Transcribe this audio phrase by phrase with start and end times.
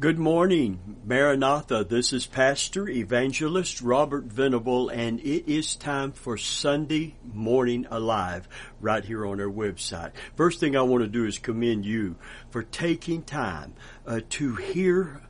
[0.00, 1.84] Good morning, Maranatha.
[1.84, 8.48] This is Pastor Evangelist Robert Venable, and it is time for Sunday Morning Alive
[8.80, 10.12] right here on our website.
[10.36, 12.16] First thing I want to do is commend you
[12.48, 13.74] for taking time
[14.06, 15.20] uh, to hear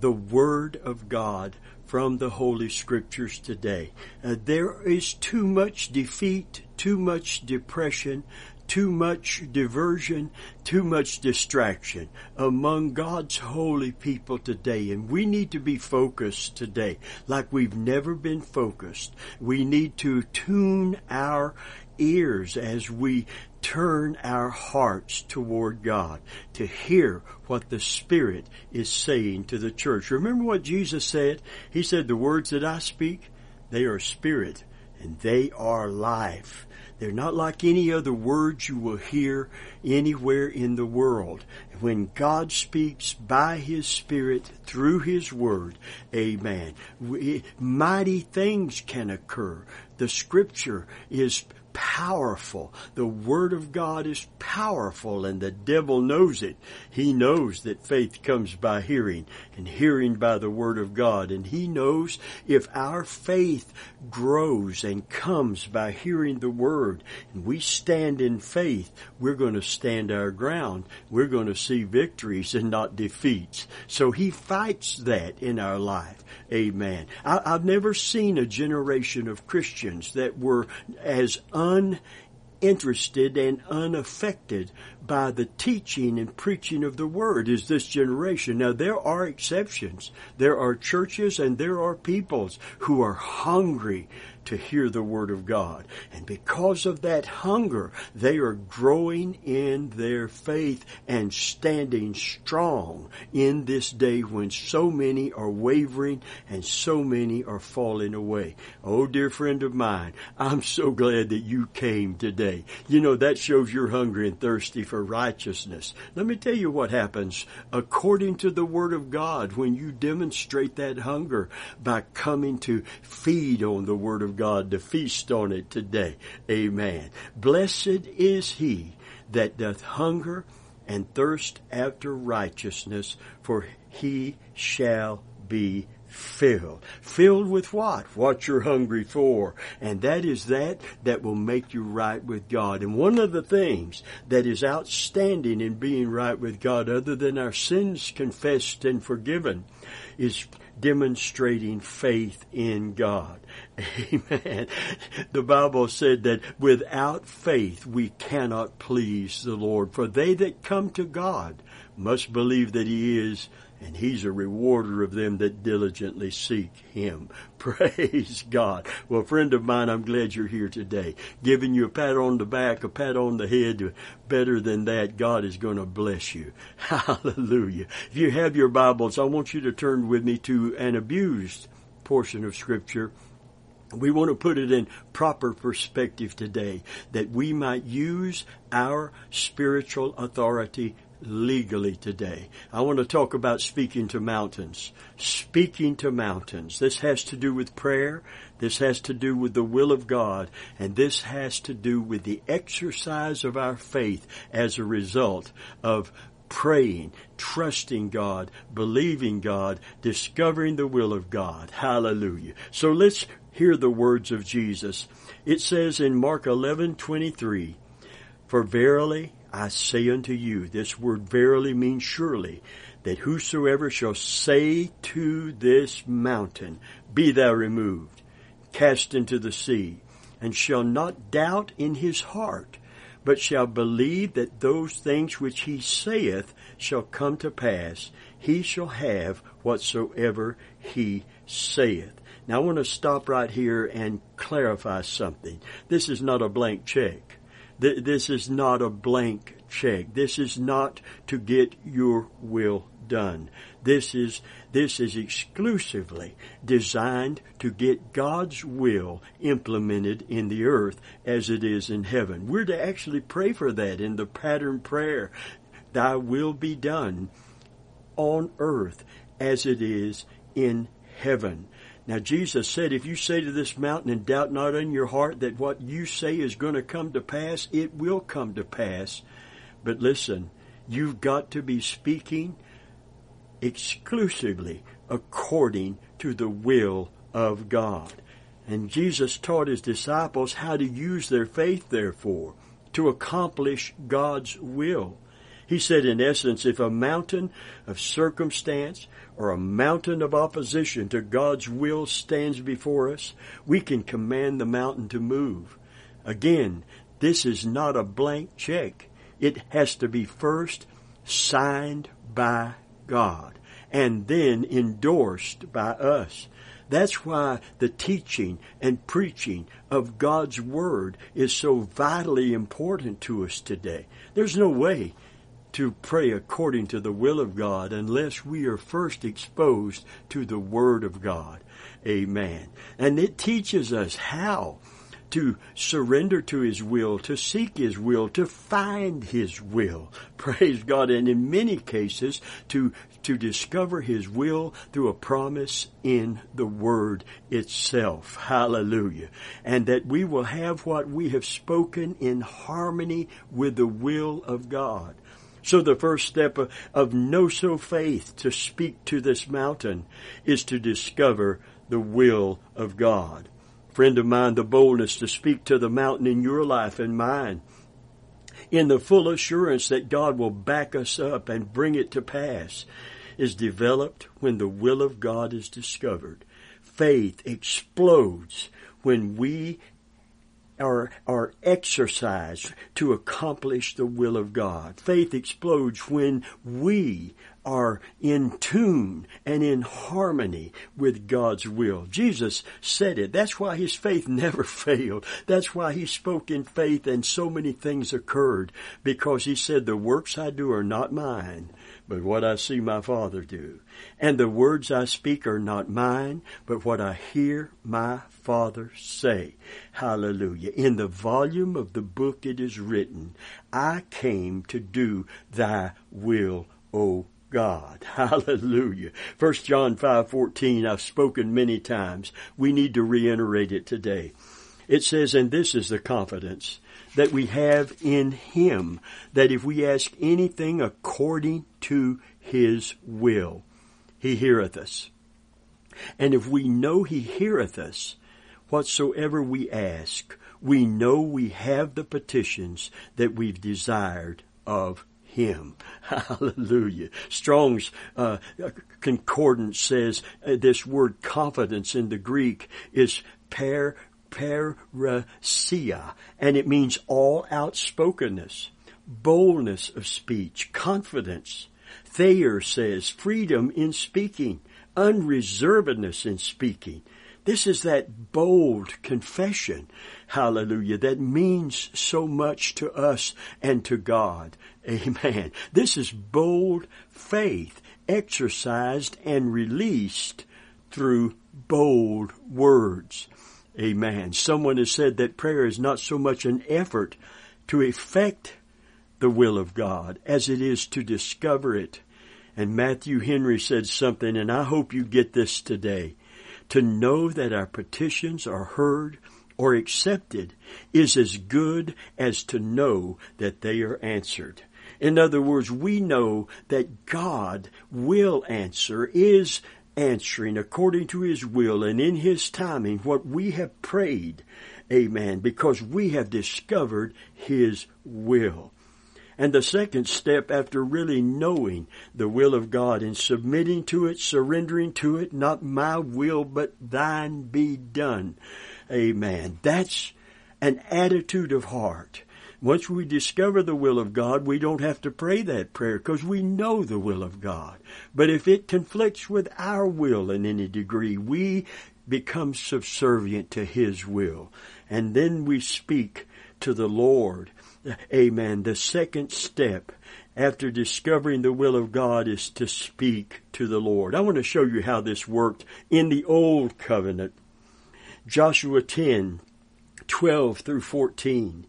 [0.00, 1.54] the Word of God
[1.84, 3.92] from the Holy Scriptures today.
[4.24, 8.24] Uh, there is too much defeat, too much depression,
[8.66, 10.30] too much diversion,
[10.64, 14.90] too much distraction among God's holy people today.
[14.90, 19.14] And we need to be focused today like we've never been focused.
[19.40, 21.54] We need to tune our
[21.98, 23.26] ears as we
[23.62, 26.20] turn our hearts toward God
[26.52, 30.10] to hear what the Spirit is saying to the church.
[30.10, 31.42] Remember what Jesus said?
[31.70, 33.30] He said, the words that I speak,
[33.70, 34.62] they are spirit
[35.00, 36.66] and they are life.
[36.98, 39.48] They're not like any other words you will hear
[39.84, 41.44] anywhere in the world.
[41.80, 45.78] When God speaks by His Spirit through His Word,
[46.14, 46.74] amen,
[47.58, 49.64] mighty things can occur.
[49.98, 51.44] The Scripture is
[51.76, 52.72] powerful.
[52.94, 56.56] The Word of God is powerful and the devil knows it.
[56.88, 59.26] He knows that faith comes by hearing
[59.58, 61.30] and hearing by the Word of God.
[61.30, 63.74] And He knows if our faith
[64.10, 67.04] grows and comes by hearing the Word
[67.34, 70.84] and we stand in faith, we're going to stand our ground.
[71.10, 73.68] We're going to see victories and not defeats.
[73.86, 76.24] So He fights that in our life.
[76.50, 77.06] Amen.
[77.24, 80.68] I, have never seen a generation of Christians that were
[81.02, 81.40] as
[82.60, 84.70] uninterested and unaffected
[85.06, 88.58] by the teaching and preaching of the word is this generation.
[88.58, 90.10] Now there are exceptions.
[90.38, 94.08] There are churches and there are peoples who are hungry
[94.46, 95.86] to hear the Word of God.
[96.12, 103.64] And because of that hunger, they are growing in their faith and standing strong in
[103.64, 108.56] this day when so many are wavering and so many are falling away.
[108.82, 112.64] Oh, dear friend of mine, I'm so glad that you came today.
[112.88, 115.94] You know, that shows you're hungry and thirsty for righteousness.
[116.14, 120.76] Let me tell you what happens according to the Word of God when you demonstrate
[120.76, 121.48] that hunger
[121.82, 126.16] by coming to feed on the Word of God to feast on it today.
[126.50, 127.10] Amen.
[127.34, 128.96] Blessed is he
[129.32, 130.44] that doth hunger
[130.86, 136.84] and thirst after righteousness, for he shall be filled.
[137.00, 138.04] Filled with what?
[138.16, 139.54] What you're hungry for.
[139.80, 142.82] And that is that that will make you right with God.
[142.82, 147.38] And one of the things that is outstanding in being right with God, other than
[147.38, 149.64] our sins confessed and forgiven,
[150.16, 150.46] is
[150.78, 153.40] demonstrating faith in God.
[154.12, 154.66] Amen.
[155.32, 159.92] The Bible said that without faith we cannot please the Lord.
[159.92, 161.62] For they that come to God
[161.96, 163.48] must believe that He is
[163.80, 167.28] and he's a rewarder of them that diligently seek him.
[167.58, 168.86] Praise God.
[169.08, 171.14] Well, friend of mine, I'm glad you're here today.
[171.42, 173.94] Giving you a pat on the back, a pat on the head.
[174.28, 176.52] Better than that, God is going to bless you.
[176.76, 177.86] Hallelujah.
[178.10, 181.68] If you have your Bibles, I want you to turn with me to an abused
[182.04, 183.12] portion of scripture
[183.94, 186.82] we want to put it in proper perspective today
[187.12, 192.48] that we might use our spiritual authority legally today.
[192.72, 194.92] I want to talk about speaking to mountains.
[195.16, 196.78] Speaking to mountains.
[196.78, 198.22] This has to do with prayer.
[198.58, 200.50] This has to do with the will of God.
[200.78, 206.12] And this has to do with the exercise of our faith as a result of
[206.48, 211.70] praying, trusting God, believing God, discovering the will of God.
[211.70, 212.54] Hallelujah.
[212.70, 215.08] So let's hear the words of Jesus.
[215.44, 217.76] It says in Mark 11:23,
[218.46, 222.62] "For verily I say unto you, this word verily means surely,
[223.04, 226.80] that whosoever shall say to this mountain,
[227.12, 228.22] Be thou removed,
[228.72, 230.00] cast into the sea,
[230.40, 232.78] and shall not doubt in his heart,
[233.24, 238.86] but shall believe that those things which he saith shall come to pass, he shall
[238.86, 242.12] have whatsoever he saith.
[242.46, 245.60] Now I want to stop right here and clarify something.
[245.88, 247.35] This is not a blank check.
[247.78, 250.14] This is not a blank check.
[250.14, 253.50] This is not to get your will done.
[253.82, 254.40] This is,
[254.72, 256.34] this is exclusively
[256.64, 262.46] designed to get God's will implemented in the earth as it is in heaven.
[262.46, 265.30] We're to actually pray for that in the pattern prayer.
[265.92, 267.28] Thy will be done
[268.16, 269.04] on earth
[269.38, 270.24] as it is
[270.54, 270.88] in
[271.18, 271.68] heaven.
[272.06, 275.40] Now Jesus said, if you say to this mountain and doubt not in your heart
[275.40, 279.22] that what you say is going to come to pass, it will come to pass.
[279.82, 280.50] But listen,
[280.88, 282.54] you've got to be speaking
[283.60, 288.12] exclusively according to the will of God.
[288.68, 292.54] And Jesus taught his disciples how to use their faith, therefore,
[292.94, 295.18] to accomplish God's will.
[295.66, 297.50] He said, in essence, if a mountain
[297.86, 303.34] of circumstance or a mountain of opposition to God's will stands before us,
[303.66, 305.76] we can command the mountain to move.
[306.24, 306.84] Again,
[307.18, 309.08] this is not a blank check.
[309.40, 310.86] It has to be first
[311.24, 312.74] signed by
[313.06, 313.58] God
[313.92, 316.48] and then endorsed by us.
[316.88, 323.60] That's why the teaching and preaching of God's Word is so vitally important to us
[323.60, 324.06] today.
[324.34, 325.14] There's no way
[325.76, 330.58] to pray according to the will of God unless we are first exposed to the
[330.58, 331.60] Word of God.
[332.06, 332.70] Amen.
[332.98, 334.78] And it teaches us how
[335.32, 340.10] to surrender to His will, to seek His will, to find His will.
[340.38, 341.10] Praise God.
[341.10, 342.94] And in many cases, to,
[343.24, 348.36] to discover His will through a promise in the Word itself.
[348.36, 349.28] Hallelujah.
[349.62, 354.70] And that we will have what we have spoken in harmony with the will of
[354.70, 355.16] God.
[355.66, 360.06] So the first step of, of know-so faith to speak to this mountain
[360.44, 363.48] is to discover the will of God
[363.96, 367.62] friend of mine, the boldness to speak to the mountain in your life and mine
[368.70, 372.84] in the full assurance that God will back us up and bring it to pass
[373.38, 376.44] is developed when the will of God is discovered.
[376.82, 378.68] Faith explodes
[379.02, 379.78] when we
[380.78, 385.00] are, are exercised to accomplish the will of God.
[385.00, 387.34] Faith explodes when we
[387.66, 392.06] are in tune and in harmony with God's will.
[392.06, 393.32] Jesus said it.
[393.32, 395.26] That's why his faith never failed.
[395.46, 398.70] That's why he spoke in faith and so many things occurred
[399.02, 401.70] because he said, the works I do are not mine,
[402.08, 403.80] but what I see my Father do.
[404.20, 409.56] And the words I speak are not mine, but what I hear my Father say.
[409.92, 410.70] Hallelujah.
[410.70, 413.34] In the volume of the book it is written,
[413.72, 418.04] I came to do thy will, O God.
[418.14, 419.10] Hallelujah.
[419.38, 422.32] 1 John 5:14 I've spoken many times.
[422.56, 424.32] We need to reiterate it today.
[424.88, 426.80] It says, and this is the confidence
[427.16, 429.00] that we have in Him,
[429.32, 433.64] that if we ask anything according to His will,
[434.18, 435.10] He heareth us.
[436.18, 438.16] And if we know He heareth us,
[438.68, 445.04] whatsoever we ask, we know we have the petitions that we've desired of
[445.36, 445.76] him.
[446.02, 447.10] Hallelujah.
[447.28, 448.38] Strong's uh,
[449.00, 453.94] concordance says uh, this word confidence in the Greek is per
[454.36, 458.70] parrhesia, and it means all outspokenness,
[459.06, 461.68] boldness of speech, confidence.
[462.04, 464.60] Thayer says freedom in speaking,
[464.94, 467.02] unreservedness in speaking.
[467.44, 469.88] This is that bold confession,
[470.26, 474.56] hallelujah, that means so much to us and to God.
[474.88, 475.52] Amen.
[475.72, 480.44] This is bold faith exercised and released
[480.90, 483.28] through bold words.
[483.78, 484.32] Amen.
[484.32, 487.16] Someone has said that prayer is not so much an effort
[487.68, 488.54] to effect
[489.18, 492.00] the will of God as it is to discover it.
[492.56, 496.16] And Matthew Henry said something, and I hope you get this today.
[496.70, 499.18] To know that our petitions are heard
[499.58, 500.54] or accepted
[500.92, 504.62] is as good as to know that they are answered.
[505.00, 509.60] In other words, we know that God will answer, is
[509.96, 514.44] answering according to His will and in His timing what we have prayed.
[514.92, 515.40] Amen.
[515.40, 518.72] Because we have discovered His will.
[519.38, 524.18] And the second step after really knowing the will of God and submitting to it,
[524.18, 528.38] surrendering to it, not my will, but thine be done.
[528.90, 529.58] Amen.
[529.62, 530.12] That's
[530.60, 532.22] an attitude of heart.
[532.62, 536.24] Once we discover the will of God, we don't have to pray that prayer because
[536.24, 537.78] we know the will of God.
[538.14, 541.66] But if it conflicts with our will in any degree, we
[542.08, 544.52] become subservient to His will.
[544.88, 546.26] And then we speak
[546.60, 547.50] to the Lord.
[548.12, 548.62] Amen.
[548.62, 549.92] The second step
[550.36, 554.14] after discovering the will of God is to speak to the Lord.
[554.14, 557.34] I want to show you how this worked in the Old Covenant.
[558.26, 559.40] Joshua 10,
[560.06, 561.66] 12 through 14.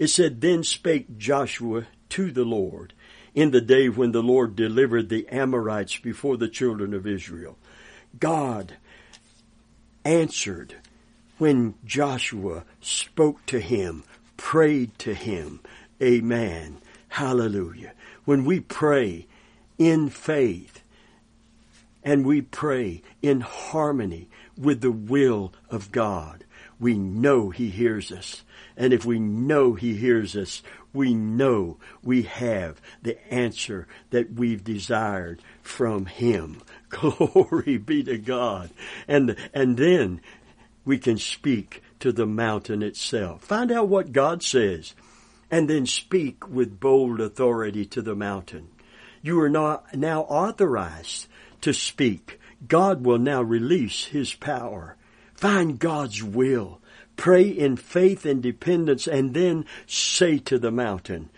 [0.00, 2.94] It said, Then spake Joshua to the Lord
[3.34, 7.58] in the day when the Lord delivered the Amorites before the children of Israel.
[8.18, 8.76] God
[10.02, 10.76] answered
[11.36, 14.02] when Joshua spoke to him,
[14.38, 15.60] prayed to him.
[16.02, 16.78] Amen.
[17.08, 17.92] Hallelujah.
[18.24, 19.26] When we pray
[19.76, 20.82] in faith,
[22.02, 26.44] and we pray in harmony with the will of God,
[26.80, 28.42] we know He hears us.
[28.76, 34.64] And if we know He hears us, we know we have the answer that we've
[34.64, 36.62] desired from Him.
[36.88, 38.70] Glory be to God.
[39.06, 40.20] And, and then
[40.84, 43.44] we can speak to the mountain itself.
[43.44, 44.94] Find out what God says
[45.50, 48.68] and then speak with bold authority to the mountain.
[49.22, 51.26] You are not now authorized
[51.60, 52.40] to speak.
[52.66, 54.96] God will now release His power.
[55.40, 56.82] Find God's will.
[57.16, 61.30] Pray in faith and dependence and then say to the mountain,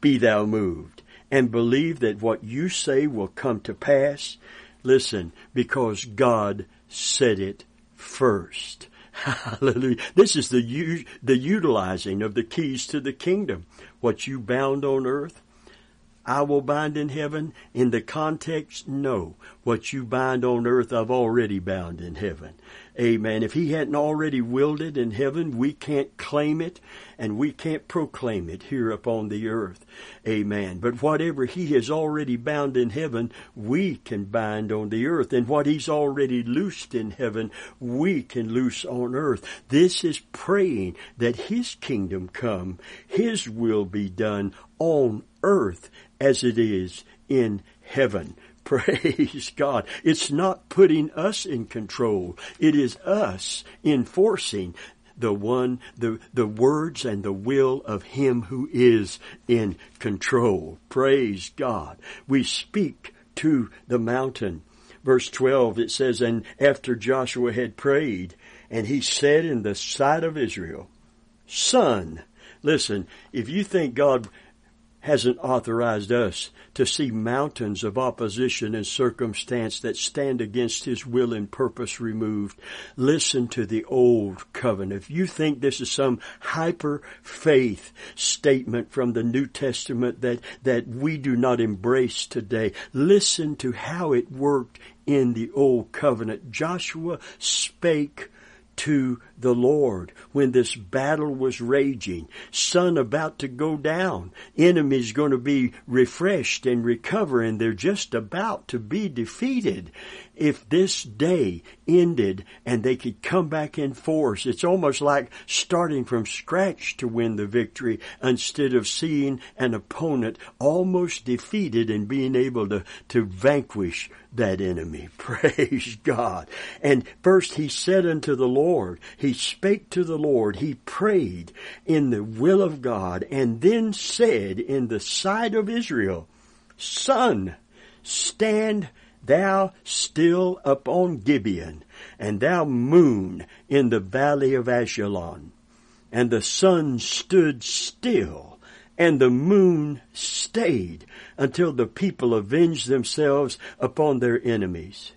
[0.00, 4.36] be thou moved and believe that what you say will come to pass.
[4.84, 7.64] Listen, because God said it
[7.96, 8.86] first.
[9.12, 9.96] Hallelujah.
[10.14, 13.66] This is the, the utilizing of the keys to the kingdom.
[13.98, 15.42] What you bound on earth,
[16.24, 17.54] I will bind in heaven.
[17.72, 19.34] In the context, no.
[19.64, 22.52] What you bind on earth, I've already bound in heaven.
[23.00, 23.44] Amen.
[23.44, 26.80] If he hadn't already willed it in heaven, we can't claim it
[27.16, 29.86] and we can't proclaim it here upon the earth.
[30.26, 30.78] Amen.
[30.78, 35.32] But whatever he has already bound in heaven, we can bind on the earth.
[35.32, 39.46] And what he's already loosed in heaven, we can loose on earth.
[39.68, 45.88] This is praying that his kingdom come, his will be done on earth
[46.20, 48.34] as it is in heaven.
[48.68, 49.86] Praise God.
[50.04, 52.36] It's not putting us in control.
[52.58, 54.74] It is us enforcing
[55.16, 60.78] the one, the, the words and the will of Him who is in control.
[60.90, 61.96] Praise God.
[62.26, 64.60] We speak to the mountain.
[65.02, 68.34] Verse 12, it says, And after Joshua had prayed,
[68.70, 70.90] and he said in the sight of Israel,
[71.46, 72.22] Son,
[72.62, 74.28] listen, if you think God
[75.00, 81.32] hasn't authorized us to see mountains of opposition and circumstance that stand against His will
[81.32, 82.58] and purpose removed.
[82.96, 85.02] Listen to the old covenant.
[85.02, 90.88] If you think this is some hyper faith statement from the New Testament that, that
[90.88, 96.50] we do not embrace today, listen to how it worked in the old covenant.
[96.50, 98.30] Joshua spake
[98.78, 102.28] to the Lord when this battle was raging.
[102.50, 104.32] Sun about to go down.
[104.56, 109.90] Enemies going to be refreshed and recover and they're just about to be defeated.
[110.38, 116.04] If this day ended and they could come back in force, it's almost like starting
[116.04, 122.36] from scratch to win the victory instead of seeing an opponent almost defeated and being
[122.36, 125.08] able to, to vanquish that enemy.
[125.18, 126.48] Praise God.
[126.82, 131.52] And first he said unto the Lord, he spake to the Lord, he prayed
[131.84, 136.28] in the will of God, and then said in the sight of Israel,
[136.76, 137.56] Sun,
[138.02, 138.88] stand
[139.28, 141.84] thou still upon Gibeon,
[142.18, 145.52] and thou moon in the valley of Ajalon.
[146.10, 148.58] And the sun stood still,
[148.98, 151.06] and the moon stayed
[151.36, 155.12] until the people avenged themselves upon their enemies.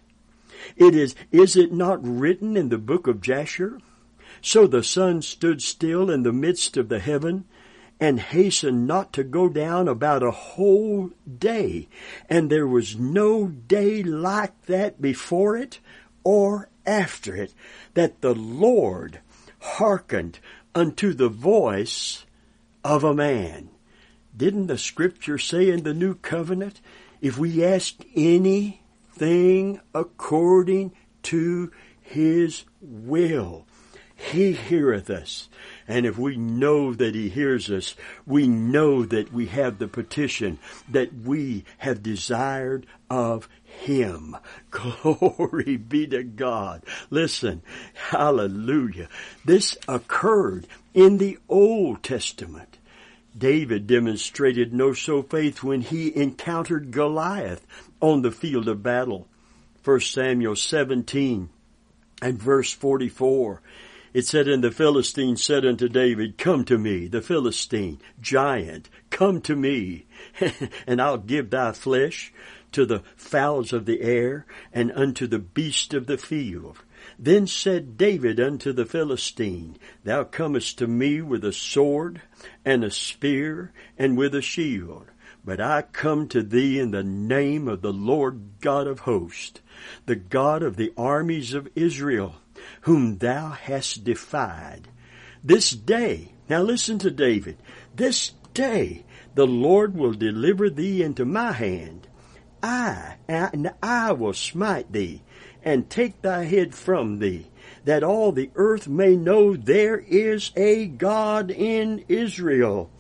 [0.76, 3.80] It is, is it not written in the book of Jasher?
[4.42, 7.46] So the sun stood still in the midst of the heaven
[8.02, 11.88] and hastened not to go down about a whole day.
[12.28, 15.80] And there was no day like that before it
[16.24, 17.54] or after it,
[17.94, 19.20] that the Lord
[19.60, 20.40] hearkened
[20.74, 22.26] unto the voice
[22.84, 23.70] of a man.
[24.36, 26.82] Didn't the scripture say in the new covenant,
[27.22, 30.94] if we ask anything according
[31.24, 33.68] to his will,
[34.16, 35.50] he heareth us.
[35.92, 37.96] And if we know that He hears us,
[38.26, 40.58] we know that we have the petition
[40.88, 44.38] that we have desired of Him.
[44.72, 46.84] Glory be to God.
[47.10, 47.62] Listen,
[47.94, 49.10] hallelujah.
[49.44, 52.78] This occurred in the Old Testament.
[53.38, 57.68] David demonstrated know so faith when he encountered Goliath
[58.00, 59.28] on the field of battle.
[59.84, 61.50] 1 Samuel 17
[62.22, 63.62] and verse 44.
[64.14, 69.42] It said, And the Philistine said unto David, Come to me, the Philistine, giant, come
[69.42, 70.06] to me,
[70.88, 72.34] and I'll give thy flesh
[72.74, 76.84] to the fowls of the air, and unto the beasts of the field.
[77.18, 82.22] Then said David unto the Philistine, Thou comest to me with a sword,
[82.66, 85.08] and a spear, and with a shield.
[85.44, 89.62] But I come to thee in the name of the Lord God of hosts,
[90.06, 92.36] the God of the armies of Israel,
[92.82, 94.88] whom thou hast defied.
[95.44, 97.58] This day, now listen to David,
[97.96, 102.08] this day the Lord will deliver thee into my hand,
[102.62, 105.24] I, and I will smite thee,
[105.64, 107.48] and take thy head from thee,
[107.86, 112.92] that all the earth may know there is a God in Israel.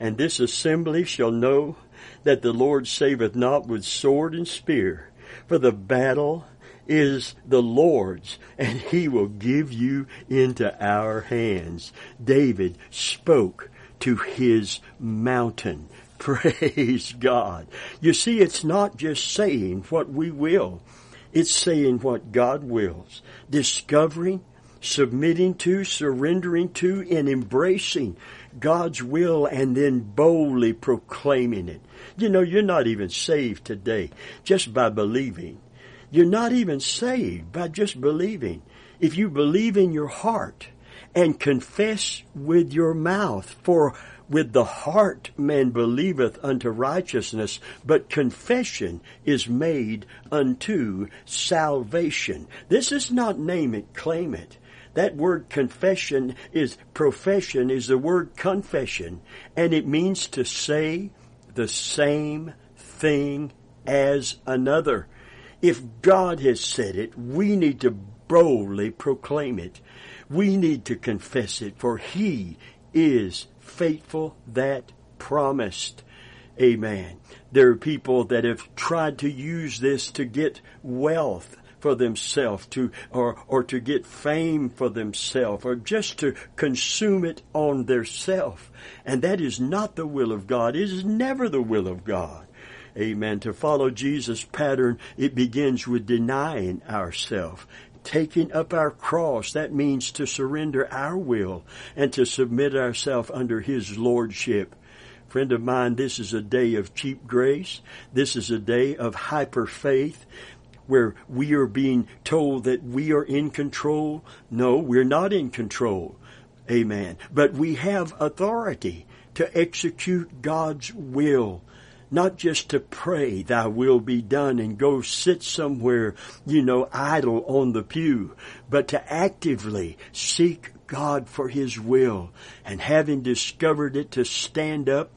[0.00, 1.76] And this assembly shall know
[2.24, 5.10] that the Lord saveth not with sword and spear,
[5.46, 6.46] for the battle
[6.88, 11.92] is the Lord's, and he will give you into our hands.
[12.22, 15.88] David spoke to his mountain.
[16.18, 17.68] Praise God.
[18.00, 20.80] You see, it's not just saying what we will.
[21.32, 23.22] It's saying what God wills.
[23.48, 24.42] Discovering,
[24.80, 28.16] submitting to, surrendering to, and embracing
[28.58, 31.82] God's will and then boldly proclaiming it.
[32.16, 34.10] You know, you're not even saved today
[34.42, 35.60] just by believing.
[36.10, 38.62] You're not even saved by just believing.
[39.00, 40.68] If you believe in your heart
[41.14, 43.94] and confess with your mouth, for
[44.28, 52.46] with the heart man believeth unto righteousness, but confession is made unto salvation.
[52.68, 54.58] This is not name it, claim it.
[54.94, 59.20] That word confession is profession is the word confession,
[59.56, 61.10] and it means to say
[61.54, 63.52] the same thing
[63.86, 65.06] as another.
[65.60, 69.80] If God has said it, we need to boldly proclaim it.
[70.30, 72.58] We need to confess it, for He
[72.92, 76.04] is faithful that promised.
[76.60, 77.18] Amen.
[77.52, 82.90] There are people that have tried to use this to get wealth for themselves to
[83.12, 88.72] or or to get fame for themselves or just to consume it on their self
[89.04, 92.47] and that is not the will of God it is never the will of God
[92.98, 97.64] amen to follow Jesus pattern it begins with denying ourselves
[98.08, 101.62] taking up our cross, that means to surrender our will
[101.94, 104.74] and to submit ourselves under His Lordship.
[105.28, 107.82] Friend of mine, this is a day of cheap grace.
[108.14, 110.24] This is a day of hyper faith
[110.86, 114.24] where we are being told that we are in control.
[114.50, 116.16] No, we're not in control.
[116.70, 117.18] Amen.
[117.30, 121.62] But we have authority to execute God's will
[122.10, 126.14] not just to pray, thy will be done and go sit somewhere,
[126.46, 128.34] you know, idle on the pew,
[128.70, 132.30] but to actively seek God for his will
[132.64, 135.10] and having discovered it to stand up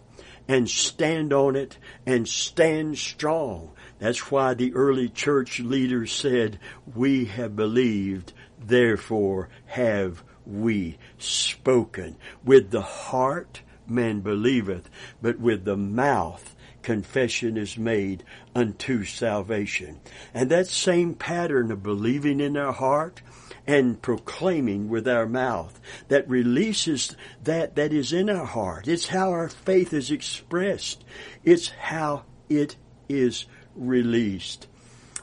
[0.47, 3.71] and stand on it and stand strong.
[3.99, 6.59] That's why the early church leaders said,
[6.93, 12.17] we have believed, therefore have we spoken.
[12.43, 14.89] With the heart man believeth,
[15.21, 18.23] but with the mouth confession is made
[18.55, 19.99] unto salvation.
[20.33, 23.21] And that same pattern of believing in our heart
[23.67, 28.87] and proclaiming with our mouth that releases that that is in our heart.
[28.87, 31.03] It's how our faith is expressed.
[31.43, 32.75] It's how it
[33.07, 34.67] is released.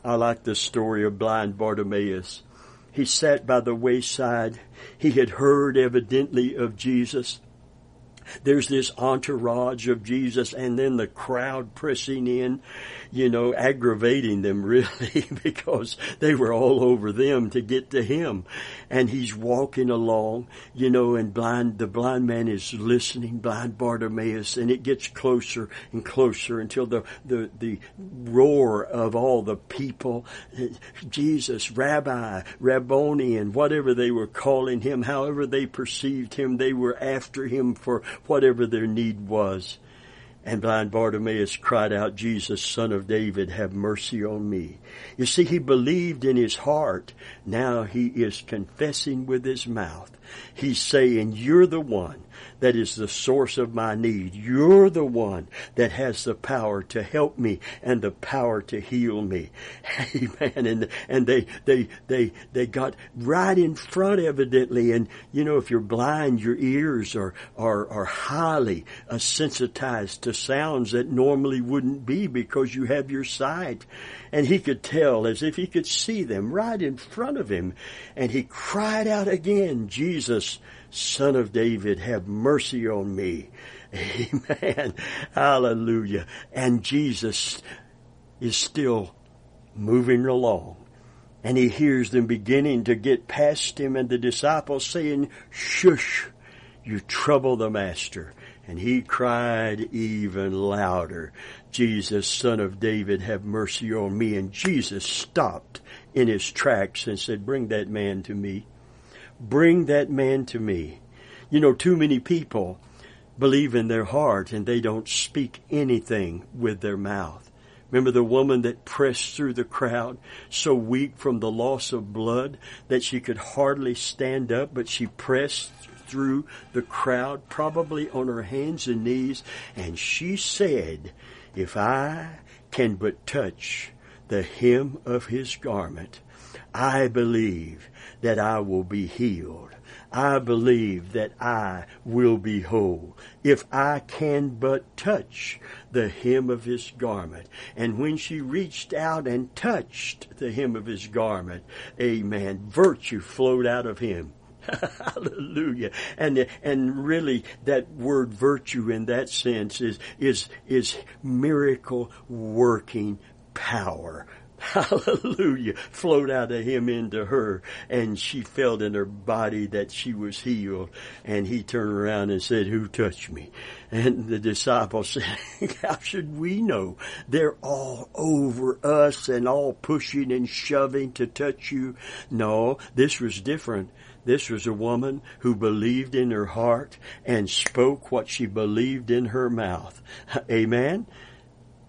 [0.04, 2.42] I like the story of blind Bartimaeus.
[2.92, 4.60] He sat by the wayside.
[4.96, 7.40] He had heard evidently of Jesus.
[8.44, 12.60] There's this entourage of Jesus and then the crowd pressing in,
[13.10, 18.44] you know, aggravating them really because they were all over them to get to him.
[18.90, 24.56] And he's walking along, you know, and blind, the blind man is listening, blind Bartimaeus,
[24.56, 30.24] and it gets closer and closer until the, the, the roar of all the people,
[31.08, 36.96] Jesus, Rabbi, Rabboni, and whatever they were calling him, however they perceived him, they were
[37.02, 39.78] after him for whatever their need was.
[40.44, 44.78] And blind Bartimaeus cried out, Jesus, son of David, have mercy on me.
[45.16, 47.12] You see, he believed in his heart.
[47.44, 50.10] Now he is confessing with his mouth.
[50.54, 52.22] He's saying, you're the one
[52.60, 54.34] that is the source of my need.
[54.34, 59.22] You're the one that has the power to help me and the power to heal
[59.22, 59.50] me.
[60.14, 60.66] Amen.
[60.66, 64.92] And, and they, they, they, they got right in front evidently.
[64.92, 70.34] And, you know, if you're blind, your ears are, are, are highly uh, sensitized to
[70.34, 73.86] sounds that normally wouldn't be because you have your sight.
[74.32, 77.74] And he could tell as if he could see them right in front of him.
[78.16, 80.58] And he cried out again, Jesus,
[80.90, 83.50] Son of David, have mercy on me.
[83.94, 84.94] Amen.
[85.32, 86.26] Hallelujah.
[86.52, 87.62] And Jesus
[88.40, 89.14] is still
[89.74, 90.76] moving along.
[91.44, 96.26] And he hears them beginning to get past him and the disciples saying, shush,
[96.84, 98.34] you trouble the master.
[98.66, 101.32] And he cried even louder,
[101.70, 104.36] Jesus, son of David, have mercy on me.
[104.36, 105.80] And Jesus stopped
[106.12, 108.66] in his tracks and said, bring that man to me.
[109.40, 111.00] Bring that man to me.
[111.50, 112.78] You know, too many people
[113.38, 117.50] believe in their heart and they don't speak anything with their mouth.
[117.90, 120.18] Remember the woman that pressed through the crowd,
[120.50, 125.06] so weak from the loss of blood that she could hardly stand up, but she
[125.06, 125.72] pressed
[126.06, 129.42] through the crowd, probably on her hands and knees,
[129.74, 131.12] and she said,
[131.54, 133.92] If I can but touch
[134.28, 136.20] the hem of his garment,
[136.78, 139.70] I believe that I will be healed.
[140.12, 145.58] I believe that I will be whole if I can but touch
[145.90, 147.48] the hem of his garment.
[147.76, 151.64] And when she reached out and touched the hem of his garment,
[152.00, 154.32] amen, virtue flowed out of him.
[155.04, 155.90] Hallelujah.
[156.16, 163.18] And and really that word virtue in that sense is is is miracle working
[163.52, 164.28] power.
[164.60, 165.74] Hallelujah.
[165.74, 170.40] Flowed out of him into her and she felt in her body that she was
[170.40, 170.90] healed.
[171.24, 173.52] And he turned around and said, who touched me?
[173.92, 175.10] And the disciples
[175.60, 176.96] said, how should we know?
[177.28, 181.94] They're all over us and all pushing and shoving to touch you.
[182.28, 183.90] No, this was different.
[184.24, 189.26] This was a woman who believed in her heart and spoke what she believed in
[189.26, 190.02] her mouth.
[190.50, 191.06] Amen.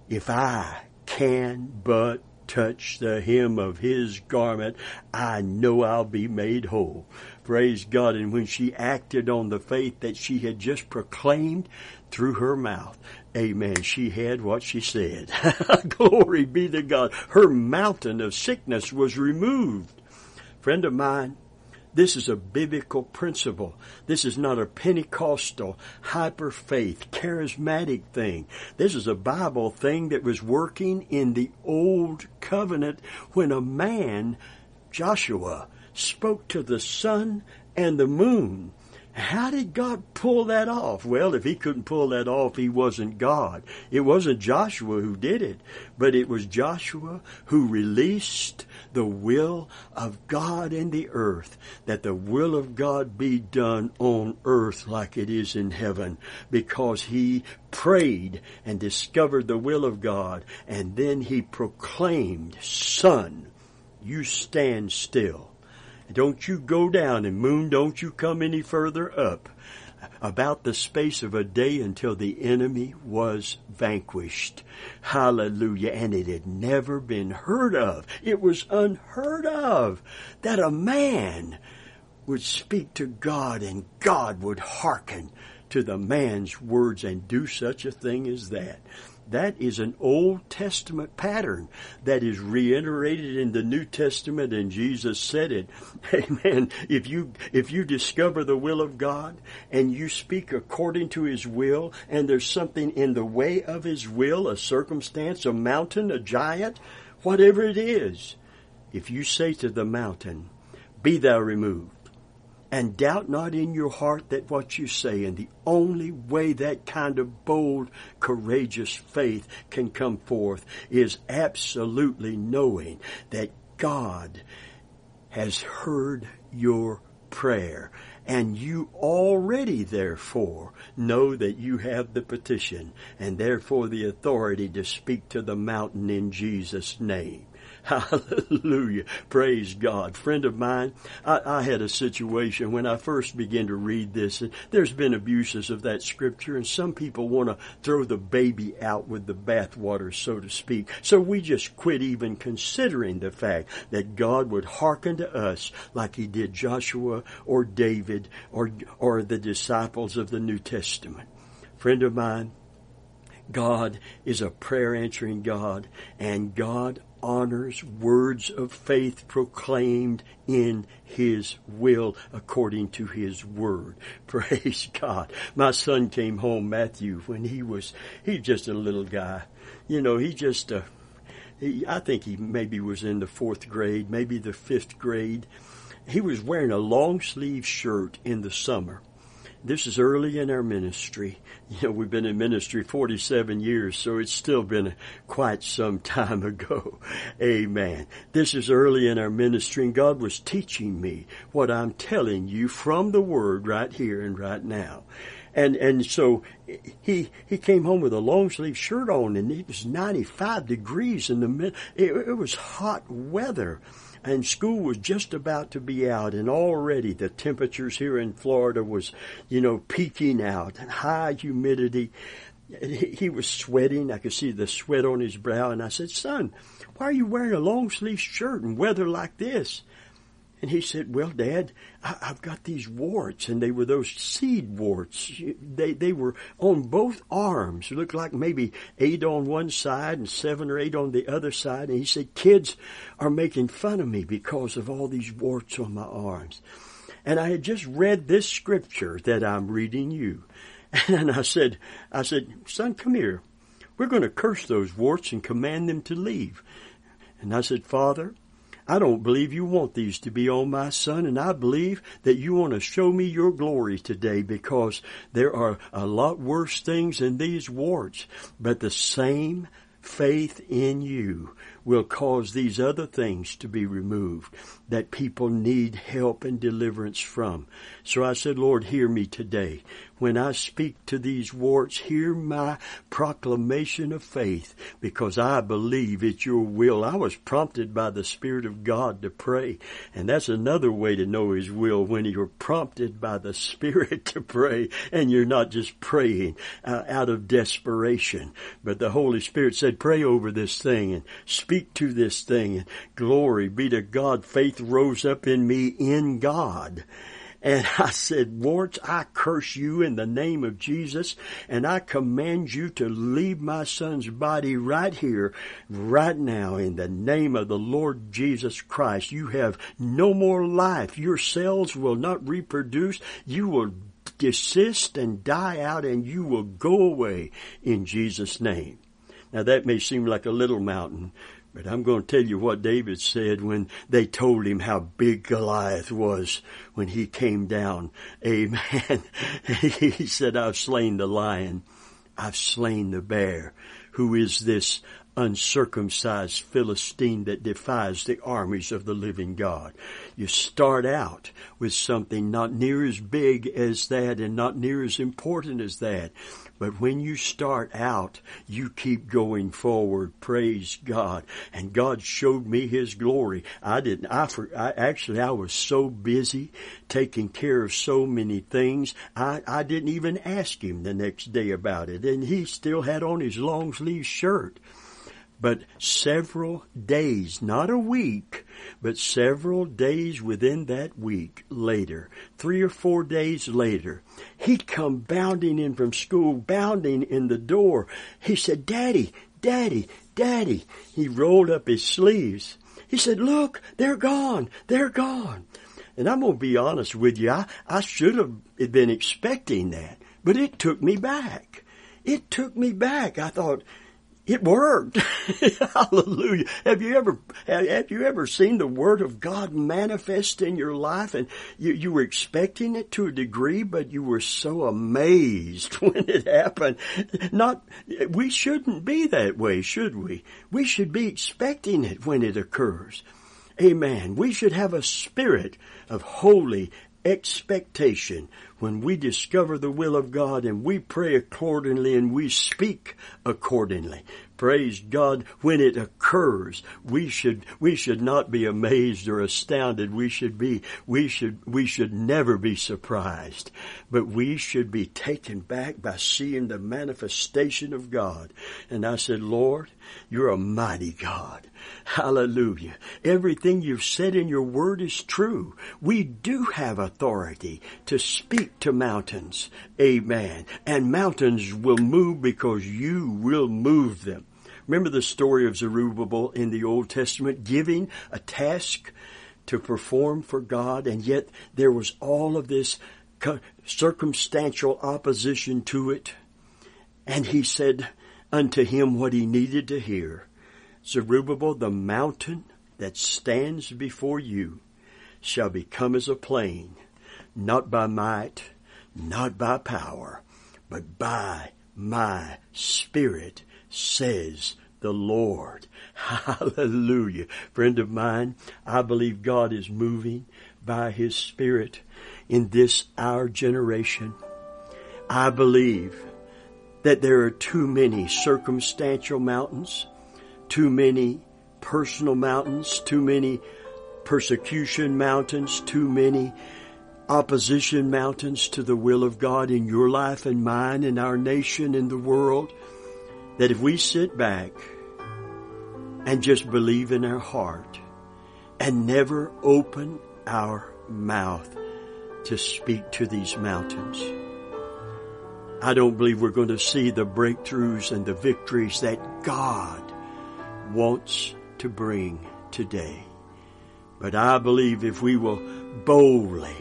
[0.08, 4.76] If I can but touch the hem of his garment,
[5.14, 7.06] I know I'll be made whole.
[7.44, 8.16] Praise God.
[8.16, 11.70] And when she acted on the faith that she had just proclaimed
[12.12, 12.98] through her mouth,
[13.38, 15.32] amen, she had what she said.
[15.88, 17.14] Glory be to God.
[17.30, 20.02] Her mountain of sickness was removed.
[20.60, 21.38] Friend of mine,
[21.94, 23.76] this is a biblical principle.
[24.06, 28.48] This is not a Pentecostal, hyper faith, charismatic thing.
[28.78, 33.00] This is a Bible thing that was working in the old covenant
[33.34, 34.38] when a man,
[34.92, 37.44] Joshua, spoke to the sun
[37.76, 38.72] and the moon
[39.20, 41.04] how did God pull that off?
[41.04, 43.64] Well, if he couldn't pull that off, he wasn't God.
[43.92, 45.60] It wasn't Joshua who did it,
[45.98, 52.14] but it was Joshua who released the will of God in the earth, that the
[52.14, 56.18] will of God be done on earth like it is in heaven,
[56.52, 63.48] because he prayed and discovered the will of God, and then he proclaimed, Sun,
[64.04, 65.50] you stand still
[66.12, 69.48] don't you go down, and moon, don't you come any further up.
[70.22, 74.64] About the space of a day until the enemy was vanquished.
[75.02, 75.92] Hallelujah.
[75.92, 78.06] And it had never been heard of.
[78.24, 80.02] It was unheard of
[80.42, 81.58] that a man
[82.26, 85.32] would speak to God and God would hearken
[85.70, 88.80] to the man's words and do such a thing as that.
[89.30, 91.70] That is an Old Testament pattern
[92.04, 95.70] that is reiterated in the New Testament and Jesus said it.
[96.14, 96.72] Amen.
[96.90, 99.38] If you, if you discover the will of God
[99.72, 104.10] and you speak according to His will and there's something in the way of His
[104.10, 106.80] will, a circumstance, a mountain, a giant,
[107.22, 108.36] whatever it is,
[108.92, 110.50] if you say to the mountain,
[111.04, 111.92] be thou removed,
[112.72, 116.86] and doubt not in your heart that what you say, and the only way that
[116.86, 123.00] kind of bold, courageous faith can come forth is absolutely knowing
[123.32, 124.44] that God
[125.30, 127.92] has heard your prayer.
[128.26, 134.84] And you already, therefore, know that you have the petition and therefore the authority to
[134.84, 137.48] speak to the mountain in Jesus' name.
[137.90, 139.06] Hallelujah.
[139.30, 140.16] Praise God.
[140.16, 140.94] Friend of mine,
[141.26, 144.42] I, I, had a situation when I first began to read this.
[144.42, 148.80] And there's been abuses of that scripture, and some people want to throw the baby
[148.80, 150.88] out with the bathwater, so to speak.
[151.02, 156.16] So we just quit even considering the fact that God would hearken to us like
[156.16, 161.28] He did Joshua or David or, or the disciples of the New Testament.
[161.78, 162.52] Friend of mine,
[163.52, 165.88] God is a prayer answering God,
[166.20, 173.96] and God honors words of faith proclaimed in His will according to His word.
[174.28, 175.32] Praise God.
[175.56, 179.44] My son came home, Matthew, when he was, he's just a little guy.
[179.88, 180.82] You know, he just, uh,
[181.60, 185.46] he, I think he maybe was in the fourth grade, maybe the fifth grade.
[186.08, 189.02] He was wearing a long sleeve shirt in the summer
[189.64, 191.40] this is early in our ministry.
[191.70, 194.96] You know, we've been in ministry 47 years, so it's still been
[195.28, 196.98] quite some time ago.
[197.40, 198.08] Amen.
[198.32, 202.68] This is early in our ministry and God was teaching me what I'm telling you
[202.68, 205.04] from the Word right here and right now.
[205.54, 206.42] And, and so
[207.02, 211.30] he, he came home with a long sleeve shirt on and it was 95 degrees
[211.30, 213.80] in the mid, it, it was hot weather
[214.24, 218.84] and school was just about to be out and already the temperatures here in Florida
[218.84, 219.12] was,
[219.48, 222.12] you know, peaking out and high humidity.
[222.82, 224.12] he was sweating.
[224.12, 225.72] I could see the sweat on his brow.
[225.72, 226.54] And I said, son,
[226.98, 229.84] why are you wearing a long sleeve shirt in weather like this?
[230.62, 231.72] And he said, well, dad,
[232.04, 235.32] I, have got these warts and they were those seed warts.
[235.62, 237.92] They, they were on both arms.
[237.92, 241.52] It looked like maybe eight on one side and seven or eight on the other
[241.52, 241.90] side.
[241.90, 242.76] And he said, kids
[243.20, 246.62] are making fun of me because of all these warts on my arms.
[247.26, 250.44] And I had just read this scripture that I'm reading you.
[251.08, 251.78] And I said,
[252.12, 253.44] I said, son, come here.
[253.98, 256.64] We're going to curse those warts and command them to leave.
[257.42, 258.34] And I said, Father,
[258.90, 262.38] I don't believe you want these to be on my son, and I believe that
[262.38, 267.20] you want to show me your glory today because there are a lot worse things
[267.20, 268.26] than these warts,
[268.60, 269.68] but the same
[270.02, 274.54] faith in you will cause these other things to be removed
[274.88, 277.68] that people need help and deliverance from.
[278.04, 279.84] So I said, Lord, hear me today.
[280.20, 282.78] When I speak to these warts, hear my
[283.10, 287.06] proclamation of faith because I believe it's your will.
[287.06, 289.80] I was prompted by the Spirit of God to pray.
[290.14, 294.42] And that's another way to know His will when you're prompted by the Spirit to
[294.42, 298.52] pray and you're not just praying uh, out of desperation.
[298.84, 302.86] But the Holy Spirit said, pray over this thing and speak to this thing and
[303.16, 304.46] glory be to God.
[304.46, 307.06] Faith rose up in me in God.
[307.62, 311.36] And I said, Warts, I curse you in the name of Jesus,
[311.68, 315.54] and I command you to leave my son's body right here,
[315.90, 319.32] right now, in the name of the Lord Jesus Christ.
[319.32, 321.18] You have no more life.
[321.18, 323.20] Your cells will not reproduce.
[323.46, 323.94] You will
[324.38, 327.52] desist and die out, and you will go away
[327.84, 329.00] in Jesus' name.
[329.52, 331.32] Now that may seem like a little mountain,
[331.74, 335.44] but I'm going to tell you what David said when they told him how big
[335.44, 336.62] Goliath was
[336.96, 338.12] when he came down.
[338.46, 339.24] Amen.
[339.82, 341.84] he said, I've slain the lion.
[342.38, 343.74] I've slain the bear.
[344.14, 345.02] Who is this
[345.38, 349.94] uncircumcised Philistine that defies the armies of the living God.
[350.36, 355.20] You start out with something not near as big as that and not near as
[355.20, 356.32] important as that.
[356.78, 360.40] But when you start out, you keep going forward.
[360.40, 361.44] Praise God.
[361.74, 363.66] And God showed me His glory.
[363.84, 366.72] I didn't, I, for, I actually, I was so busy
[367.10, 369.14] taking care of so many things.
[369.36, 372.24] I, I didn't even ask Him the next day about it.
[372.24, 374.80] And He still had on His long sleeve shirt
[375.62, 378.66] but several days, not a week,
[379.02, 384.24] but several days within that week later, three or four days later,
[384.58, 388.08] he'd come bounding in from school, bounding in the door.
[388.40, 390.86] He said, Daddy, Daddy, Daddy.
[391.14, 392.78] He rolled up his sleeves.
[393.08, 394.70] He said, look, they're gone.
[394.88, 395.66] They're gone.
[396.16, 397.52] And I'm going to be honest with you.
[397.52, 401.84] I, I should have been expecting that, but it took me back.
[402.24, 403.40] It took me back.
[403.40, 403.84] I thought,
[404.50, 405.18] it worked.
[405.94, 406.66] Hallelujah.
[406.84, 411.36] Have you ever, have you ever seen the Word of God manifest in your life
[411.36, 416.30] and you, you were expecting it to a degree, but you were so amazed when
[416.30, 416.98] it happened?
[417.52, 417.84] Not,
[418.30, 420.44] we shouldn't be that way, should we?
[420.72, 423.24] We should be expecting it when it occurs.
[423.82, 424.36] Amen.
[424.36, 425.78] We should have a spirit
[426.10, 426.92] of holy
[427.26, 428.48] expectation
[428.80, 434.24] when we discover the will of God and we pray accordingly and we speak accordingly.
[434.58, 435.46] Praise God.
[435.62, 440.14] When it occurs, we should, we should not be amazed or astounded.
[440.14, 443.72] We should be, we should, we should never be surprised,
[444.12, 448.54] but we should be taken back by seeing the manifestation of God.
[448.90, 449.92] And I said, Lord,
[450.30, 451.69] you're a mighty God.
[452.06, 452.96] Hallelujah.
[453.24, 455.76] Everything you've said in your word is true.
[456.02, 459.70] We do have authority to speak to mountains.
[460.00, 460.66] Amen.
[460.86, 464.46] And mountains will move because you will move them.
[464.88, 469.14] Remember the story of Zerubbabel in the Old Testament giving a task
[469.68, 472.98] to perform for God, and yet there was all of this
[473.86, 476.34] circumstantial opposition to it.
[477.28, 478.10] And he said
[478.52, 480.48] unto him what he needed to hear.
[481.10, 482.66] Zerubbabel, the mountain
[483.00, 484.80] that stands before you
[485.42, 486.96] shall become as a plain,
[487.56, 488.72] not by might,
[489.16, 490.44] not by power,
[490.88, 495.88] but by my spirit, says the Lord.
[496.14, 497.48] Hallelujah.
[497.74, 500.46] Friend of mine, I believe God is moving
[500.86, 502.02] by His Spirit
[502.48, 504.36] in this our generation.
[505.28, 506.24] I believe
[507.02, 510.06] that there are too many circumstantial mountains,
[510.70, 511.42] too many
[511.82, 513.60] personal mountains, too many
[514.24, 516.54] persecution mountains, too many
[517.28, 521.96] opposition mountains to the will of God in your life and mine, in our nation,
[521.96, 522.74] in the world,
[523.58, 524.72] that if we sit back
[526.26, 528.00] and just believe in our heart
[528.80, 531.76] and never open our mouth
[532.46, 534.22] to speak to these mountains,
[535.82, 540.09] I don't believe we're going to see the breakthroughs and the victories that God
[540.92, 543.24] wants to bring today.
[544.20, 545.62] But I believe if we will
[546.06, 546.76] boldly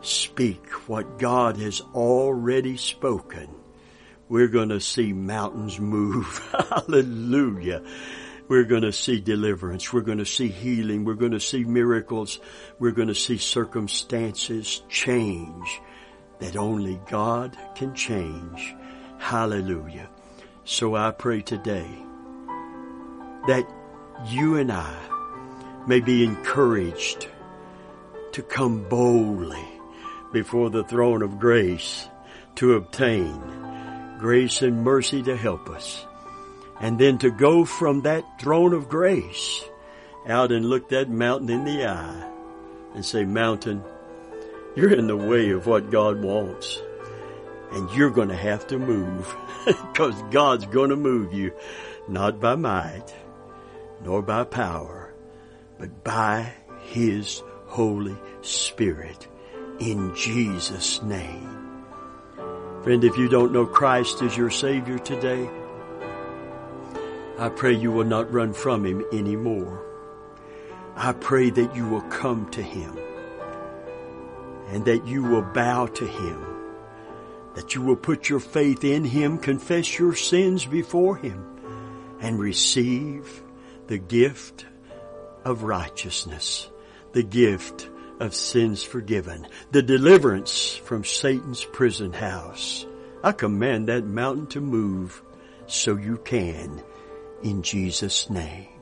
[0.00, 3.48] speak what God has already spoken,
[4.28, 6.26] we're going to see mountains move.
[6.70, 7.82] Hallelujah.
[8.48, 9.92] We're going to see deliverance.
[9.92, 11.04] We're going to see healing.
[11.04, 12.40] We're going to see miracles.
[12.78, 15.80] We're going to see circumstances change
[16.38, 18.74] that only God can change.
[19.18, 20.08] Hallelujah.
[20.64, 21.88] So I pray today
[23.46, 23.66] that
[24.26, 24.94] you and I
[25.86, 27.28] may be encouraged
[28.32, 29.64] to come boldly
[30.32, 32.08] before the throne of grace
[32.56, 33.40] to obtain
[34.18, 36.04] grace and mercy to help us.
[36.80, 39.64] And then to go from that throne of grace
[40.26, 42.30] out and look that mountain in the eye
[42.94, 43.82] and say, mountain,
[44.76, 46.80] you're in the way of what God wants.
[47.72, 49.34] And you're going to have to move
[49.66, 51.52] because God's going to move you
[52.08, 53.14] not by might
[54.02, 55.12] nor by power,
[55.78, 59.28] but by His Holy Spirit
[59.78, 61.84] in Jesus' name.
[62.82, 65.48] Friend, if you don't know Christ as your Savior today,
[67.38, 69.84] I pray you will not run from Him anymore.
[70.96, 72.98] I pray that you will come to Him
[74.70, 76.44] and that you will bow to Him,
[77.54, 81.44] that you will put your faith in Him, confess your sins before Him,
[82.20, 83.42] and receive
[83.88, 84.66] the gift
[85.44, 86.70] of righteousness,
[87.12, 87.88] the gift
[88.20, 92.86] of sins forgiven, the deliverance from Satan's prison house.
[93.24, 95.22] I command that mountain to move
[95.66, 96.82] so you can
[97.42, 98.77] in Jesus' name.